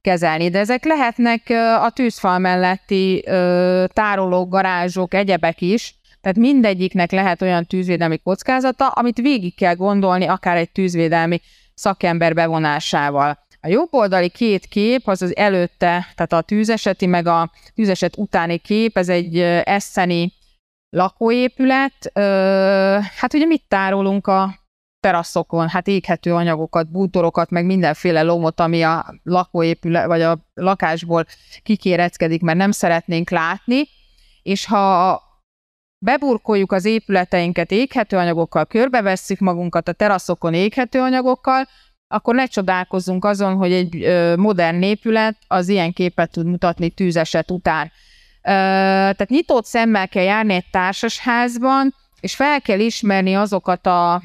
kezelni. 0.00 0.48
De 0.48 0.58
ezek 0.58 0.84
lehetnek 0.84 1.42
a 1.82 1.90
tűzfal 1.90 2.38
melletti 2.38 3.24
tárolók, 3.86 4.48
garázsok, 4.48 5.14
egyebek 5.14 5.60
is, 5.60 5.94
tehát 6.26 6.40
mindegyiknek 6.40 7.10
lehet 7.10 7.42
olyan 7.42 7.66
tűzvédelmi 7.66 8.18
kockázata, 8.18 8.88
amit 8.88 9.16
végig 9.16 9.54
kell 9.54 9.74
gondolni 9.74 10.26
akár 10.26 10.56
egy 10.56 10.70
tűzvédelmi 10.70 11.40
szakember 11.74 12.34
bevonásával. 12.34 13.38
A 13.60 13.68
jobb 13.68 13.88
oldali 13.90 14.28
két 14.28 14.66
kép, 14.66 15.08
az 15.08 15.22
az 15.22 15.36
előtte, 15.36 16.06
tehát 16.14 16.32
a 16.32 16.40
tűzeseti, 16.40 17.06
meg 17.06 17.26
a 17.26 17.50
tűzeset 17.74 18.16
utáni 18.16 18.58
kép, 18.58 18.96
ez 18.96 19.08
egy 19.08 19.38
eszeni 19.64 20.32
lakóépület. 20.88 22.10
Hát 23.16 23.34
ugye 23.34 23.44
mit 23.44 23.62
tárolunk 23.68 24.26
a 24.26 24.54
teraszokon? 25.00 25.68
Hát 25.68 25.88
éghető 25.88 26.34
anyagokat, 26.34 26.90
bútorokat, 26.90 27.50
meg 27.50 27.64
mindenféle 27.64 28.22
lomot, 28.22 28.60
ami 28.60 28.82
a 28.82 29.14
lakóépület, 29.22 30.06
vagy 30.06 30.22
a 30.22 30.38
lakásból 30.54 31.26
kikéreckedik, 31.62 32.42
mert 32.42 32.58
nem 32.58 32.70
szeretnénk 32.70 33.30
látni. 33.30 33.88
És 34.42 34.66
ha 34.66 35.24
beburkoljuk 35.98 36.72
az 36.72 36.84
épületeinket 36.84 37.70
éghető 37.70 38.16
anyagokkal, 38.16 38.66
körbevesszük 38.66 39.38
magunkat 39.38 39.88
a 39.88 39.92
teraszokon 39.92 40.54
éghető 40.54 41.00
anyagokkal, 41.00 41.68
akkor 42.08 42.34
ne 42.34 42.46
csodálkozzunk 42.46 43.24
azon, 43.24 43.54
hogy 43.54 43.72
egy 43.72 44.06
modern 44.36 44.82
épület 44.82 45.36
az 45.46 45.68
ilyen 45.68 45.92
képet 45.92 46.30
tud 46.30 46.46
mutatni 46.46 46.90
tűzeset 46.90 47.50
után. 47.50 47.92
Tehát 48.42 49.28
nyitott 49.28 49.64
szemmel 49.64 50.08
kell 50.08 50.22
járni 50.22 50.54
egy 50.54 50.70
társasházban, 50.70 51.94
és 52.20 52.34
fel 52.34 52.60
kell 52.60 52.80
ismerni 52.80 53.34
azokat 53.34 53.86
a 53.86 54.22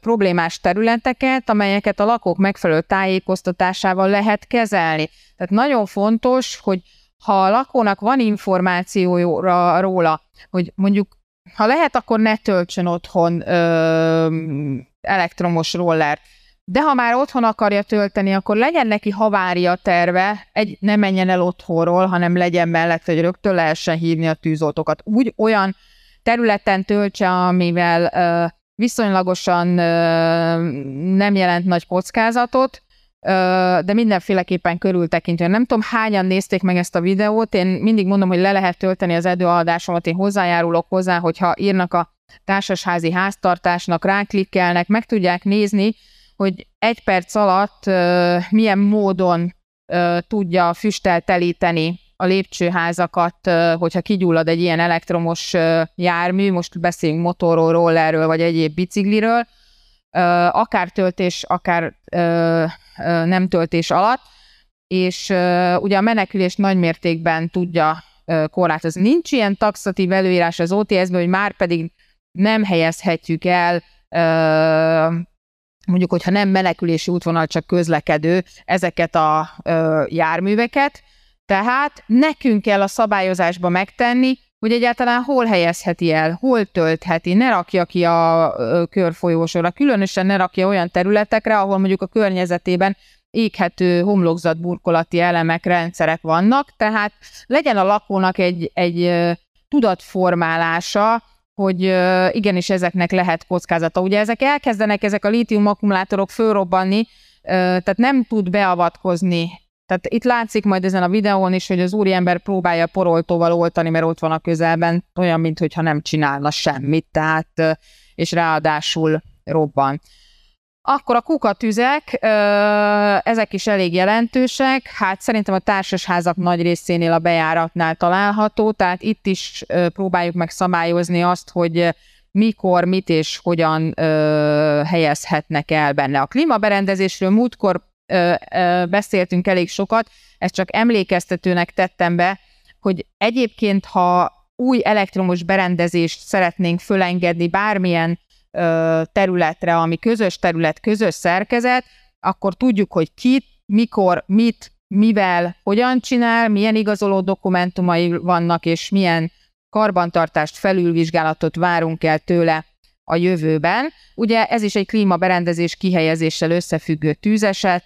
problémás 0.00 0.60
területeket, 0.60 1.50
amelyeket 1.50 2.00
a 2.00 2.04
lakók 2.04 2.36
megfelelő 2.36 2.80
tájékoztatásával 2.80 4.08
lehet 4.08 4.46
kezelni. 4.46 5.08
Tehát 5.36 5.52
nagyon 5.52 5.86
fontos, 5.86 6.60
hogy 6.62 6.80
ha 7.20 7.44
a 7.44 7.50
lakónak 7.50 8.00
van 8.00 8.20
információja 8.20 9.80
róla, 9.80 10.20
hogy 10.50 10.72
mondjuk 10.74 11.18
ha 11.54 11.66
lehet, 11.66 11.96
akkor 11.96 12.20
ne 12.20 12.36
töltsön 12.36 12.86
otthon 12.86 13.48
ö, 13.48 14.26
elektromos 15.00 15.72
roller. 15.72 16.18
De 16.64 16.80
ha 16.80 16.94
már 16.94 17.14
otthon 17.14 17.44
akarja 17.44 17.82
tölteni, 17.82 18.32
akkor 18.32 18.56
legyen 18.56 18.86
neki 18.86 19.10
havária 19.10 19.74
terve, 19.74 20.46
egy, 20.52 20.76
ne 20.80 20.96
menjen 20.96 21.28
el 21.28 21.42
otthonról, 21.42 22.06
hanem 22.06 22.36
legyen 22.36 22.68
mellett, 22.68 23.04
hogy 23.04 23.20
rögtön 23.20 23.54
lehessen 23.54 23.96
hívni 23.96 24.28
a 24.28 24.34
tűzoltókat. 24.34 25.00
Úgy 25.04 25.34
olyan 25.36 25.76
területen 26.22 26.84
töltse, 26.84 27.30
amivel 27.30 28.10
ö, 28.14 28.46
viszonylagosan 28.74 29.78
ö, 29.78 30.56
nem 31.16 31.34
jelent 31.34 31.64
nagy 31.64 31.86
kockázatot, 31.86 32.82
de 33.84 33.92
mindenféleképpen 33.92 34.78
körültekintően. 34.78 35.50
Nem 35.50 35.64
tudom, 35.64 35.84
hányan 35.90 36.26
nézték 36.26 36.62
meg 36.62 36.76
ezt 36.76 36.96
a 36.96 37.00
videót, 37.00 37.54
én 37.54 37.66
mindig 37.66 38.06
mondom, 38.06 38.28
hogy 38.28 38.38
le 38.38 38.52
lehet 38.52 38.78
tölteni 38.78 39.14
az 39.14 39.26
edőadásomat, 39.26 40.06
én 40.06 40.14
hozzájárulok 40.14 40.86
hozzá, 40.88 41.18
hogyha 41.18 41.54
írnak 41.58 41.94
a 41.94 42.14
társasházi 42.44 43.12
háztartásnak, 43.12 44.04
ráklikkelnek, 44.04 44.88
meg 44.88 45.04
tudják 45.04 45.44
nézni, 45.44 45.94
hogy 46.36 46.66
egy 46.78 47.04
perc 47.04 47.34
alatt 47.34 47.86
milyen 48.50 48.78
módon 48.78 49.54
tudja 50.28 50.74
füsttel 50.74 51.20
telíteni 51.20 52.00
a 52.16 52.24
lépcsőházakat, 52.24 53.50
hogyha 53.78 54.00
kigyullad 54.00 54.48
egy 54.48 54.60
ilyen 54.60 54.80
elektromos 54.80 55.54
jármű, 55.94 56.52
most 56.52 56.80
beszélünk 56.80 57.22
motorról, 57.22 57.72
rollerről, 57.72 58.26
vagy 58.26 58.40
egyéb 58.40 58.74
bicikliről, 58.74 59.46
akár 60.50 60.88
töltés, 60.88 61.44
akár 61.48 61.94
nem 63.04 63.48
töltés 63.48 63.90
alatt, 63.90 64.20
és 64.86 65.28
ugye 65.78 65.96
a 65.96 66.00
menekülés 66.00 66.56
nagy 66.56 66.76
mértékben 66.76 67.50
tudja 67.50 68.04
korlátozni. 68.50 69.00
Nincs 69.00 69.32
ilyen 69.32 69.56
taxatív 69.56 70.12
előírás 70.12 70.58
az 70.58 70.72
OTS-ben, 70.72 71.20
hogy 71.20 71.28
már 71.28 71.56
pedig 71.56 71.92
nem 72.38 72.64
helyezhetjük 72.64 73.44
el 73.44 73.82
mondjuk, 75.86 76.10
hogyha 76.10 76.30
nem 76.30 76.48
menekülési 76.48 77.10
útvonal, 77.10 77.46
csak 77.46 77.66
közlekedő, 77.66 78.44
ezeket 78.64 79.14
a 79.14 79.56
járműveket. 80.06 81.02
Tehát 81.46 82.02
nekünk 82.06 82.62
kell 82.62 82.82
a 82.82 82.86
szabályozásba 82.86 83.68
megtenni, 83.68 84.38
hogy 84.60 84.72
egyáltalán 84.72 85.22
hol 85.22 85.44
helyezheti 85.44 86.12
el, 86.12 86.36
hol 86.40 86.64
töltheti, 86.64 87.34
ne 87.34 87.48
rakja 87.48 87.84
ki 87.84 88.04
a 88.04 88.54
körfolyósora, 88.90 89.70
különösen 89.70 90.26
ne 90.26 90.36
rakja 90.36 90.66
olyan 90.66 90.90
területekre, 90.90 91.58
ahol 91.58 91.78
mondjuk 91.78 92.02
a 92.02 92.06
környezetében 92.06 92.96
éghető 93.30 94.00
homlokzatburkolati 94.00 95.20
elemek, 95.20 95.64
rendszerek 95.64 96.20
vannak, 96.22 96.68
tehát 96.76 97.12
legyen 97.46 97.76
a 97.76 97.84
lakónak 97.84 98.38
egy, 98.38 98.70
egy 98.74 99.28
tudatformálása, 99.68 101.22
hogy 101.54 101.80
igenis 102.30 102.70
ezeknek 102.70 103.10
lehet 103.10 103.46
kockázata. 103.46 104.00
Ugye 104.00 104.18
ezek 104.18 104.42
elkezdenek, 104.42 105.02
ezek 105.02 105.24
a 105.24 105.28
lítium 105.28 105.66
akkumulátorok 105.66 106.30
fölrobbanni, 106.30 107.06
tehát 107.42 107.96
nem 107.96 108.24
tud 108.24 108.50
beavatkozni. 108.50 109.50
Tehát 109.90 110.06
itt 110.08 110.24
látszik 110.24 110.64
majd 110.64 110.84
ezen 110.84 111.02
a 111.02 111.08
videón 111.08 111.52
is, 111.52 111.68
hogy 111.68 111.80
az 111.80 111.92
úriember 111.92 112.38
próbálja 112.38 112.86
poroltóval 112.86 113.52
oltani, 113.52 113.90
mert 113.90 114.04
ott 114.04 114.18
van 114.18 114.32
a 114.32 114.38
közelben, 114.38 115.04
olyan, 115.14 115.40
mintha 115.40 115.82
nem 115.82 116.00
csinálna 116.00 116.50
semmit, 116.50 117.06
tehát, 117.12 117.78
és 118.14 118.32
ráadásul 118.32 119.22
robban. 119.44 120.00
Akkor 120.82 121.16
a 121.16 121.20
kukatüzek, 121.20 122.18
ezek 123.24 123.52
is 123.52 123.66
elég 123.66 123.94
jelentősek, 123.94 124.90
hát 124.94 125.20
szerintem 125.20 125.54
a 125.54 125.58
társasházak 125.58 126.36
nagy 126.36 126.62
részénél 126.62 127.12
a 127.12 127.18
bejáratnál 127.18 127.94
található, 127.94 128.72
tehát 128.72 129.02
itt 129.02 129.26
is 129.26 129.64
próbáljuk 129.92 130.34
meg 130.34 130.50
szabályozni 130.50 131.22
azt, 131.22 131.50
hogy 131.50 131.94
mikor, 132.30 132.84
mit 132.84 133.08
és 133.08 133.40
hogyan 133.42 133.94
helyezhetnek 134.86 135.70
el 135.70 135.92
benne. 135.92 136.20
A 136.20 136.26
klímaberendezésről 136.26 137.30
múltkor 137.30 137.88
beszéltünk 138.88 139.46
elég 139.46 139.68
sokat, 139.68 140.10
ezt 140.38 140.54
csak 140.54 140.76
emlékeztetőnek 140.76 141.70
tettem 141.70 142.16
be, 142.16 142.40
hogy 142.80 143.06
egyébként, 143.16 143.84
ha 143.84 144.32
új 144.56 144.80
elektromos 144.84 145.42
berendezést 145.42 146.20
szeretnénk 146.20 146.80
fölengedni 146.80 147.48
bármilyen 147.48 148.18
területre, 149.12 149.76
ami 149.76 149.98
közös 149.98 150.38
terület, 150.38 150.80
közös 150.80 151.14
szerkezet, 151.14 151.84
akkor 152.20 152.54
tudjuk, 152.54 152.92
hogy 152.92 153.14
kit, 153.14 153.44
mikor, 153.66 154.24
mit, 154.26 154.72
mivel, 154.86 155.56
hogyan 155.62 156.00
csinál, 156.00 156.48
milyen 156.48 156.74
igazoló 156.74 157.20
dokumentumai 157.20 158.16
vannak, 158.16 158.66
és 158.66 158.88
milyen 158.88 159.32
karbantartást, 159.70 160.56
felülvizsgálatot 160.56 161.56
várunk 161.56 162.04
el 162.04 162.18
tőle 162.18 162.64
a 163.10 163.16
jövőben. 163.16 163.92
Ugye 164.14 164.46
ez 164.46 164.62
is 164.62 164.74
egy 164.74 164.86
klímaberendezés 164.86 165.76
kihelyezéssel 165.76 166.50
összefüggő 166.50 167.12
tűzeset 167.12 167.84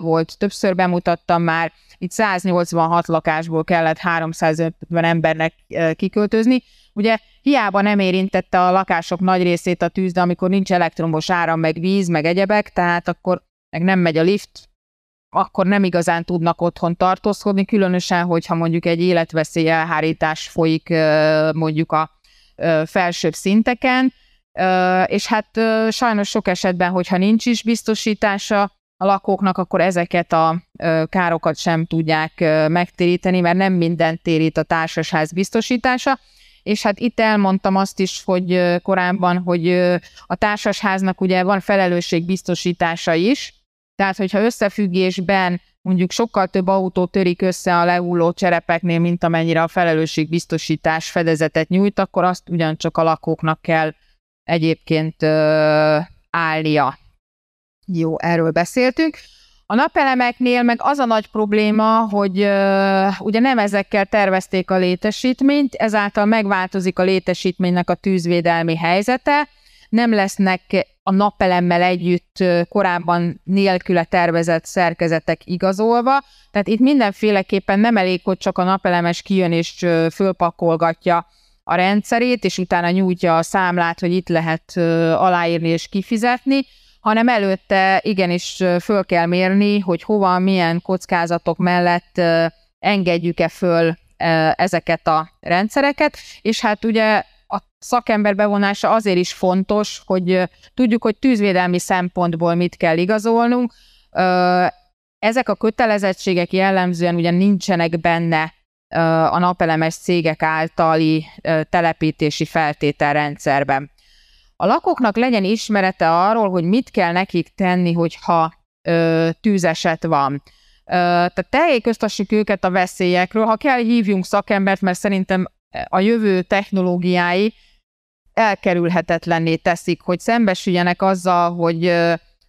volt, 0.00 0.38
többször 0.38 0.74
bemutattam 0.74 1.42
már, 1.42 1.72
itt 1.98 2.10
186 2.10 3.06
lakásból 3.06 3.64
kellett 3.64 3.98
350 3.98 5.04
embernek 5.04 5.54
kiköltözni. 5.96 6.62
Ugye 6.92 7.18
hiába 7.42 7.80
nem 7.80 7.98
érintette 7.98 8.60
a 8.66 8.70
lakások 8.70 9.20
nagy 9.20 9.42
részét 9.42 9.82
a 9.82 9.88
tűz, 9.88 10.12
de 10.12 10.20
amikor 10.20 10.50
nincs 10.50 10.72
elektromos 10.72 11.30
áram, 11.30 11.60
meg 11.60 11.80
víz, 11.80 12.08
meg 12.08 12.24
egyebek, 12.24 12.72
tehát 12.72 13.08
akkor 13.08 13.42
meg 13.70 13.82
nem 13.82 13.98
megy 13.98 14.16
a 14.16 14.22
lift, 14.22 14.68
akkor 15.30 15.66
nem 15.66 15.84
igazán 15.84 16.24
tudnak 16.24 16.60
otthon 16.60 16.96
tartózkodni, 16.96 17.64
különösen, 17.64 18.24
hogyha 18.24 18.54
mondjuk 18.54 18.86
egy 18.86 19.00
életveszély 19.00 19.68
elhárítás 19.68 20.48
folyik 20.48 20.88
mondjuk 21.52 21.92
a 21.92 22.10
felsőbb 22.86 23.34
szinteken, 23.34 24.12
és 25.06 25.26
hát 25.26 25.60
sajnos 25.90 26.28
sok 26.28 26.48
esetben, 26.48 26.90
hogyha 26.90 27.16
nincs 27.16 27.46
is 27.46 27.62
biztosítása, 27.62 28.76
a 29.00 29.04
lakóknak, 29.04 29.58
akkor 29.58 29.80
ezeket 29.80 30.32
a 30.32 30.62
károkat 31.08 31.56
sem 31.56 31.86
tudják 31.86 32.32
megtéríteni, 32.68 33.40
mert 33.40 33.56
nem 33.56 33.72
minden 33.72 34.20
térít 34.22 34.56
a 34.56 34.62
társasház 34.62 35.32
biztosítása. 35.32 36.18
És 36.62 36.82
hát 36.82 36.98
itt 36.98 37.20
elmondtam 37.20 37.76
azt 37.76 38.00
is, 38.00 38.22
hogy 38.24 38.76
korábban, 38.82 39.38
hogy 39.38 39.72
a 40.26 40.34
társasháznak 40.34 41.20
ugye 41.20 41.42
van 41.42 41.60
felelősségbiztosítása 41.60 43.14
is, 43.14 43.54
tehát 43.94 44.16
hogyha 44.16 44.40
összefüggésben 44.44 45.60
mondjuk 45.80 46.10
sokkal 46.10 46.46
több 46.46 46.66
autó 46.66 47.06
törik 47.06 47.42
össze 47.42 47.76
a 47.76 47.84
lehulló 47.84 48.32
cserepeknél, 48.32 48.98
mint 48.98 49.24
amennyire 49.24 49.62
a 49.62 49.68
felelősségbiztosítás 49.68 51.10
fedezetet 51.10 51.68
nyújt, 51.68 51.98
akkor 51.98 52.24
azt 52.24 52.48
ugyancsak 52.48 52.96
a 52.96 53.02
lakóknak 53.02 53.62
kell 53.62 53.94
egyébként 54.48 55.22
állnia. 56.30 56.98
Jó, 57.86 58.18
erről 58.18 58.50
beszéltünk. 58.50 59.16
A 59.66 59.74
napelemeknél 59.74 60.62
meg 60.62 60.78
az 60.82 60.98
a 60.98 61.04
nagy 61.04 61.26
probléma, 61.26 62.08
hogy 62.10 62.38
uh, 62.38 63.20
ugye 63.20 63.40
nem 63.40 63.58
ezekkel 63.58 64.06
tervezték 64.06 64.70
a 64.70 64.76
létesítményt, 64.76 65.74
ezáltal 65.74 66.24
megváltozik 66.24 66.98
a 66.98 67.02
létesítménynek 67.02 67.90
a 67.90 67.94
tűzvédelmi 67.94 68.76
helyzete, 68.76 69.48
nem 69.88 70.14
lesznek 70.14 70.86
a 71.02 71.10
napelemmel 71.10 71.82
együtt 71.82 72.44
korábban 72.68 73.40
nélküle 73.44 74.04
tervezett 74.04 74.64
szerkezetek 74.64 75.40
igazolva, 75.44 76.24
tehát 76.50 76.68
itt 76.68 76.80
mindenféleképpen 76.80 77.80
nem 77.80 77.96
elég, 77.96 78.20
hogy 78.24 78.38
csak 78.38 78.58
a 78.58 78.64
napelemes 78.64 79.22
kijön 79.22 79.52
és 79.52 79.86
fölpakolgatja 80.12 81.26
a 81.70 81.74
rendszerét, 81.74 82.44
és 82.44 82.58
utána 82.58 82.90
nyújtja 82.90 83.36
a 83.36 83.42
számlát, 83.42 84.00
hogy 84.00 84.12
itt 84.12 84.28
lehet 84.28 84.76
aláírni 85.16 85.68
és 85.68 85.88
kifizetni, 85.88 86.60
hanem 87.00 87.28
előtte 87.28 88.00
igenis 88.04 88.62
föl 88.80 89.04
kell 89.04 89.26
mérni, 89.26 89.78
hogy 89.78 90.02
hova, 90.02 90.38
milyen 90.38 90.80
kockázatok 90.82 91.56
mellett 91.56 92.20
engedjük-e 92.78 93.48
föl 93.48 93.94
ezeket 94.52 95.06
a 95.06 95.30
rendszereket, 95.40 96.16
és 96.42 96.60
hát 96.60 96.84
ugye 96.84 97.22
a 97.48 97.58
szakember 97.78 98.34
bevonása 98.34 98.90
azért 98.90 99.18
is 99.18 99.32
fontos, 99.32 100.02
hogy 100.04 100.42
tudjuk, 100.74 101.02
hogy 101.02 101.16
tűzvédelmi 101.16 101.78
szempontból 101.78 102.54
mit 102.54 102.76
kell 102.76 102.98
igazolnunk. 102.98 103.72
Ezek 105.18 105.48
a 105.48 105.54
kötelezettségek 105.54 106.52
jellemzően 106.52 107.14
ugye 107.14 107.30
nincsenek 107.30 108.00
benne 108.00 108.56
a 109.30 109.38
napelemes 109.38 109.94
cégek 109.94 110.42
általi 110.42 111.26
telepítési 111.70 112.44
feltételrendszerben. 112.44 113.90
A 114.56 114.66
lakóknak 114.66 115.16
legyen 115.16 115.44
ismerete 115.44 116.10
arról, 116.10 116.50
hogy 116.50 116.64
mit 116.64 116.90
kell 116.90 117.12
nekik 117.12 117.54
tenni, 117.54 117.92
hogyha 117.92 118.54
ö, 118.88 119.28
tűzeset 119.40 120.04
van. 120.04 120.42
Ö, 120.84 120.92
tehát 120.92 121.46
tájékoztassuk 121.50 122.32
őket 122.32 122.64
a 122.64 122.70
veszélyekről, 122.70 123.44
ha 123.44 123.56
kell 123.56 123.78
hívjunk 123.78 124.24
szakembert, 124.24 124.80
mert 124.80 124.98
szerintem 124.98 125.46
a 125.88 126.00
jövő 126.00 126.42
technológiái 126.42 127.54
elkerülhetetlenné 128.32 129.56
teszik, 129.56 130.00
hogy 130.00 130.20
szembesüljenek 130.20 131.02
azzal, 131.02 131.54
hogy 131.54 131.84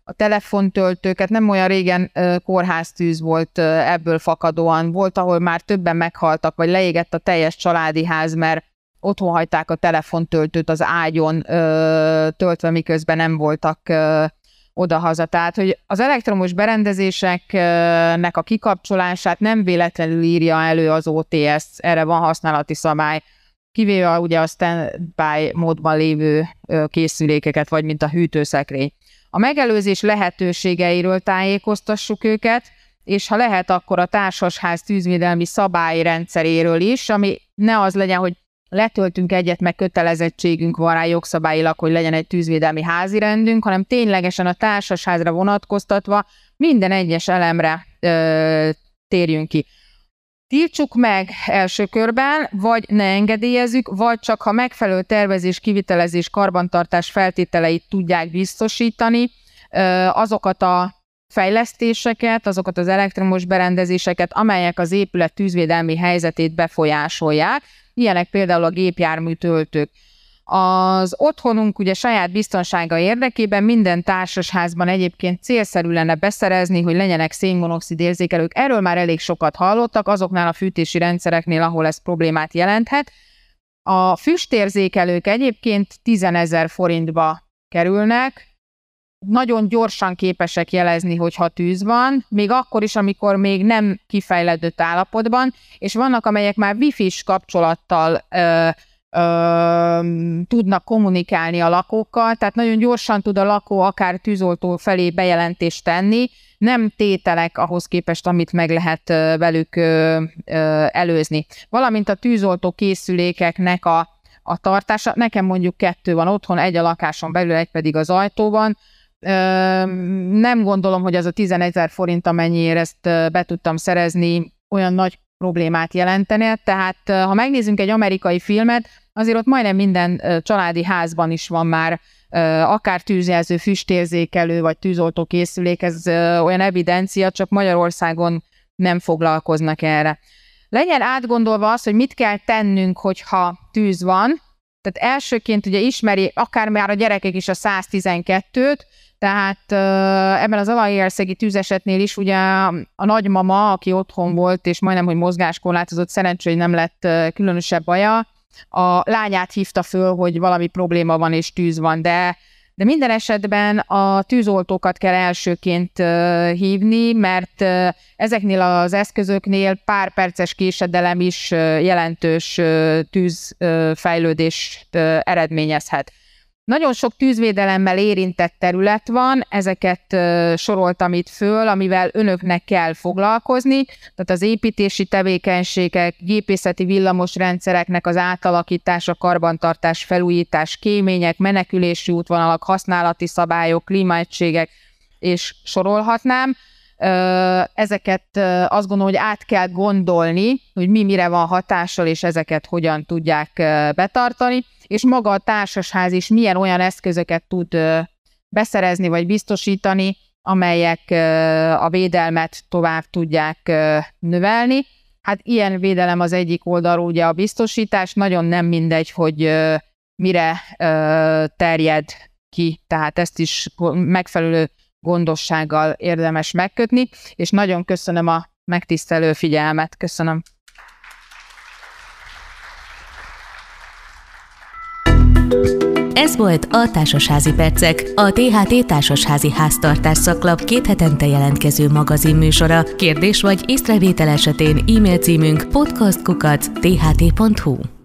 a 0.10 0.14
telefontöltőket 0.16 1.30
nem 1.30 1.50
olyan 1.50 1.68
régen 1.68 2.12
kórháztűz 2.44 3.22
volt 3.22 3.58
ebből 3.60 4.20
fakadóan, 4.20 4.92
volt, 4.92 5.18
ahol 5.18 5.40
már 5.40 5.62
többen 5.62 5.96
meghaltak, 5.96 6.56
vagy 6.56 6.70
leégett 6.70 7.14
a 7.14 7.18
teljes 7.18 7.56
családi 7.56 8.06
ház, 8.06 8.34
mert 8.34 8.66
otthon 9.00 9.32
hagyták 9.32 9.72
a 9.72 9.76
telefontöltőt 9.76 10.70
az 10.70 10.82
ágyon 10.82 11.42
töltve, 12.38 12.70
miközben 12.70 13.18
nem 13.18 13.38
voltak 13.38 13.80
odahaza. 14.74 15.26
Tehát, 15.26 15.56
hogy 15.56 15.80
az 15.88 16.00
elektromos 16.00 16.54
berendezéseknek 16.54 18.38
a 18.38 18.44
kikapcsolását 18.44 19.40
nem 19.40 19.64
véletlenül 19.64 20.24
írja 20.24 20.62
elő 20.62 20.92
az 20.92 21.08
OTS, 21.08 21.66
erre 21.78 22.04
van 22.04 22.20
használati 22.20 22.74
szabály, 22.74 23.22
kivéve 23.72 24.20
ugye 24.20 24.40
a 24.40 24.48
standby 24.48 25.52
módban 25.54 25.98
lévő 25.98 26.48
készülékeket, 26.88 27.70
vagy 27.70 27.84
mint 27.84 28.04
a 28.04 28.10
hűtőszekrény. 28.10 28.94
A 29.30 29.38
megelőzés 29.38 30.02
lehetőségeiről 30.02 31.20
tájékoztassuk 31.20 32.24
őket, 32.24 32.64
és 33.04 33.28
ha 33.28 33.36
lehet, 33.36 33.70
akkor 33.70 34.00
a 34.00 34.06
társasház 34.06 34.82
tűzvédelmi 34.82 35.46
szabályrendszeréről 35.46 36.82
is, 36.82 37.10
ami 37.10 37.42
ne 37.56 37.80
az 37.80 37.96
legyen, 37.96 38.20
hogy 38.20 38.34
letöltünk 38.70 39.32
egyet, 39.32 39.60
meg 39.60 39.76
kötelezettségünk 39.76 40.78
van 40.78 40.94
rá 40.94 41.06
jogszabályilag, 41.06 41.80
hogy 41.80 41.92
legyen 41.92 42.14
egy 42.14 42.28
tűzvédelmi 42.28 42.84
házi 42.84 43.20
rendünk, 43.20 43.64
hanem 43.64 43.84
ténylegesen 43.84 44.48
a 44.48 44.54
társasházra 44.54 45.32
vonatkoztatva 45.32 46.26
minden 46.56 46.92
egyes 46.92 47.28
elemre 47.28 47.86
ö, 48.00 48.70
térjünk 49.08 49.48
ki. 49.48 49.66
Tiltsuk 50.50 50.96
meg 50.96 51.30
első 51.46 51.86
körben, 51.86 52.48
vagy 52.52 52.86
ne 52.88 53.04
engedélyezzük, 53.04 53.90
vagy 53.96 54.20
csak 54.20 54.42
ha 54.42 54.52
megfelelő 54.52 55.02
tervezés, 55.02 55.60
kivitelezés, 55.60 56.30
karbantartás 56.30 57.12
feltételeit 57.12 57.84
tudják 57.90 58.32
biztosítani, 58.32 59.32
azokat 60.12 60.62
a 60.62 60.96
fejlesztéseket, 61.34 62.48
azokat 62.48 62.78
az 62.78 62.88
elektromos 62.88 63.46
berendezéseket, 63.46 64.34
amelyek 64.34 64.80
az 64.80 64.92
épület 64.92 65.34
tűzvédelmi 65.34 65.98
helyzetét 65.98 66.56
befolyásolják, 66.56 67.64
ilyenek 67.94 68.30
például 68.30 68.64
a 68.64 68.70
gépjármű 68.70 69.34
töltők. 69.34 69.90
Az 70.52 71.16
otthonunk 71.18 71.80
ugye 71.80 71.94
saját 71.94 72.32
biztonsága 72.32 72.98
érdekében 72.98 73.64
minden 73.64 74.04
társasházban 74.04 74.88
egyébként 74.88 75.44
célszerű 75.44 75.90
lenne 75.90 76.16
beszerezni, 76.16 76.82
hogy 76.82 76.96
legyenek 76.96 77.32
szénmonoxid 77.32 78.00
érzékelők. 78.00 78.52
Erről 78.56 78.82
már 78.82 78.98
elég 78.98 79.20
sokat 79.20 79.56
hallottak, 79.56 80.08
azoknál 80.08 80.48
a 80.48 80.54
fűtési 80.54 80.98
rendszereknél, 80.98 81.62
ahol 81.62 81.86
ez 81.86 82.02
problémát 82.02 82.54
jelenthet. 82.54 83.12
A 83.90 84.16
füstérzékelők 84.16 85.28
egyébként 85.28 86.00
10 86.04 86.24
ezer 86.24 86.70
forintba 86.70 87.42
kerülnek, 87.68 88.48
nagyon 89.26 89.68
gyorsan 89.68 90.16
képesek 90.16 90.72
jelezni, 90.72 91.16
hogyha 91.16 91.48
tűz 91.48 91.84
van, 91.84 92.26
még 92.30 92.52
akkor 92.52 92.84
is, 92.84 92.96
amikor 92.96 93.36
még 93.36 93.66
nem 93.66 94.00
kifejlődött 94.08 94.82
állapotban, 94.82 95.54
és 95.78 95.94
vannak, 95.94 96.26
amelyek 96.26 96.56
már 96.56 96.76
wifi-s 96.76 97.24
kapcsolattal 97.24 98.26
ö, 98.30 98.70
ö, 99.10 100.00
tudnak 100.48 100.84
kommunikálni 100.84 101.60
a 101.60 101.70
lakókkal, 101.70 102.36
tehát 102.36 102.56
nagyon 102.56 102.78
gyorsan 102.78 103.22
tud 103.22 103.38
a 103.38 103.44
lakó 103.44 103.80
akár 103.80 104.20
tűzoltó 104.20 104.78
felé 104.78 105.10
bejelentést 105.10 105.84
tenni, 105.84 106.30
nem 106.58 106.90
tételek 106.96 107.58
ahhoz 107.58 107.86
képest, 107.86 108.28
amit 108.28 108.52
meg 108.52 108.70
lehet 108.70 109.08
velük 109.38 109.76
ö, 109.76 110.24
ö, 110.46 110.86
előzni. 110.92 111.46
Valamint 111.70 112.10
a 112.10 112.16
tűzoltó 112.16 112.72
készülékeknek 112.72 113.86
a, 113.86 114.08
a 114.44 114.58
tartása, 114.58 115.12
nekem 115.16 115.46
mondjuk 115.46 115.78
kettő 115.78 116.14
van 116.14 116.28
otthon, 116.28 116.58
egy 116.58 116.76
a 116.76 116.82
lakáson 116.82 117.32
belül, 117.32 117.54
egy 117.54 117.72
pedig 117.72 117.96
az 117.96 118.10
ajtóban, 118.10 118.78
nem 120.30 120.64
gondolom, 120.64 121.02
hogy 121.02 121.16
az 121.16 121.26
a 121.26 121.32
11 121.32 121.68
ezer 121.68 121.90
forint, 121.90 122.28
amennyiért 122.28 122.78
ezt 122.78 123.32
be 123.32 123.44
tudtam 123.44 123.78
szerezni, 123.78 124.54
olyan 124.70 124.94
nagy 124.94 125.20
problémát 125.40 125.94
jelentene. 125.94 126.56
Tehát 126.56 126.98
ha 127.06 127.34
megnézzünk 127.34 127.80
egy 127.80 127.90
amerikai 127.90 128.40
filmet, 128.40 128.90
azért 129.14 129.38
ott 129.38 129.46
majdnem 129.46 129.76
minden 129.76 130.42
családi 130.44 130.84
házban 130.84 131.32
is 131.32 131.48
van 131.48 131.68
már 131.68 132.00
akár 132.66 133.02
tűzjelző, 133.02 133.58
füstérzékelő 133.58 134.62
vagy 134.62 134.78
tűzoltó 134.78 135.26
készülék, 135.26 135.82
ez 135.82 136.08
olyan 136.44 136.62
evidencia, 136.62 137.32
csak 137.32 137.50
Magyarországon 137.50 138.44
nem 138.76 139.00
foglalkoznak 139.00 139.82
erre. 139.82 140.20
Legyen 140.70 141.02
átgondolva 141.02 141.72
az, 141.72 141.84
hogy 141.84 141.94
mit 141.94 142.14
kell 142.14 142.38
tennünk, 142.38 143.00
hogyha 143.00 143.58
tűz 143.72 144.04
van. 144.04 144.42
Tehát 144.82 145.14
elsőként 145.14 145.66
ugye 145.66 145.80
ismeri 145.80 146.32
akár 146.36 146.70
már 146.70 146.90
a 146.90 146.94
gyerekek 146.94 147.36
is 147.36 147.48
a 147.48 147.54
112-t, 147.54 148.80
tehát 149.20 149.72
ebben 150.42 150.60
az 150.60 150.68
alajérszegi 150.68 151.36
tűzesetnél 151.36 152.00
is 152.00 152.18
ugye 152.18 152.36
a 152.96 153.06
nagymama, 153.06 153.72
aki 153.72 153.92
otthon 153.92 154.36
volt, 154.36 154.66
és 154.66 154.82
majdnem, 154.82 155.06
hogy 155.06 155.16
mozgáskorlátozott, 155.16 156.10
szerencsé, 156.10 156.50
hogy 156.50 156.60
nem 156.60 156.74
lett 156.74 157.08
különösebb 157.34 157.84
baja, 157.84 158.28
a 158.70 159.02
lányát 159.10 159.54
hívta 159.54 159.84
föl, 159.84 160.16
hogy 160.16 160.40
valami 160.40 160.68
probléma 160.68 161.18
van 161.18 161.34
és 161.34 161.54
tűz 161.54 161.80
van, 161.80 162.02
de 162.02 162.38
de 162.80 162.86
minden 162.86 163.10
esetben 163.10 163.78
a 163.78 164.22
tűzoltókat 164.22 164.98
kell 164.98 165.14
elsőként 165.14 165.98
hívni, 166.58 167.14
mert 167.14 167.62
ezeknél 168.16 168.62
az 168.62 168.94
eszközöknél 168.94 169.76
pár 169.86 170.14
perces 170.14 170.54
késedelem 170.54 171.20
is 171.20 171.52
jelentős 171.82 172.62
tűzfejlődést 173.10 174.88
eredményezhet. 175.22 176.12
Nagyon 176.70 176.94
sok 176.94 177.16
tűzvédelemmel 177.18 177.98
érintett 177.98 178.54
terület 178.60 179.08
van, 179.08 179.46
ezeket 179.50 180.18
soroltam 180.58 181.14
itt 181.14 181.30
föl, 181.30 181.68
amivel 181.68 182.10
önöknek 182.14 182.64
kell 182.64 182.94
foglalkozni, 182.94 183.86
tehát 183.86 184.30
az 184.30 184.42
építési 184.42 185.06
tevékenységek, 185.06 186.16
gépészeti 186.18 186.86
villamosrendszereknek 186.86 188.08
az 188.08 188.18
átalakítása, 188.18 189.16
karbantartás, 189.16 190.04
felújítás, 190.04 190.78
kémények, 190.78 191.38
menekülési 191.38 192.12
útvonalak, 192.12 192.64
használati 192.64 193.28
szabályok, 193.28 193.86
klímaegységek, 193.86 194.70
és 195.20 195.56
sorolhatnám. 195.64 196.56
Ezeket 197.74 198.38
azt 198.68 198.88
gondolom, 198.88 199.14
hogy 199.14 199.16
át 199.16 199.46
kell 199.46 199.68
gondolni, 199.68 200.62
hogy 200.74 200.90
mi 200.90 201.04
mire 201.04 201.28
van 201.28 201.48
hatással, 201.48 202.08
és 202.08 202.24
ezeket 202.24 202.66
hogyan 202.66 203.06
tudják 203.06 203.52
betartani. 203.96 204.66
És 204.88 205.06
maga 205.06 205.30
a 205.32 205.38
társasház 205.38 206.12
is 206.12 206.28
milyen 206.28 206.56
olyan 206.56 206.80
eszközöket 206.80 207.44
tud 207.48 207.78
beszerezni 208.50 209.08
vagy 209.08 209.26
biztosítani, 209.26 210.18
amelyek 210.42 211.00
a 211.80 211.90
védelmet 211.90 212.64
tovább 212.70 213.04
tudják 213.10 213.72
növelni. 214.20 214.86
Hát 215.22 215.40
ilyen 215.42 215.80
védelem 215.80 216.20
az 216.20 216.34
egyik 216.34 216.66
oldalról 216.66 217.06
ugye 217.06 217.26
a 217.26 217.34
biztosítás, 217.34 218.14
nagyon 218.14 218.46
nem 218.46 218.66
mindegy, 218.66 219.12
hogy 219.12 219.52
mire 220.16 220.62
terjed 221.56 222.06
ki, 222.50 222.82
tehát 222.88 223.20
ezt 223.20 223.40
is 223.40 223.70
megfelelő 223.94 224.70
gondossággal 225.00 225.92
érdemes 225.92 226.52
megkötni, 226.52 227.10
és 227.36 227.50
nagyon 227.50 227.86
köszönöm 227.86 228.28
a 228.28 228.50
megtisztelő 228.66 229.34
figyelmet. 229.34 229.98
Köszönöm. 229.98 230.42
Ez 236.14 236.36
volt 236.36 236.68
a 236.70 236.92
Társasházi 236.92 237.54
Percek, 237.54 238.04
a 238.16 238.32
THT 238.32 238.86
Társasházi 238.86 239.52
Háztartás 239.52 240.18
szaklap 240.18 240.64
két 240.64 240.88
hetente 240.88 241.26
jelentkező 241.26 241.90
magazinműsora. 241.90 242.84
Kérdés 242.84 243.42
vagy 243.42 243.64
észrevétel 243.66 244.28
esetén 244.28 244.78
e-mail 244.78 245.18
címünk 245.18 245.70
podcastkukac.tht.hu 245.70 247.99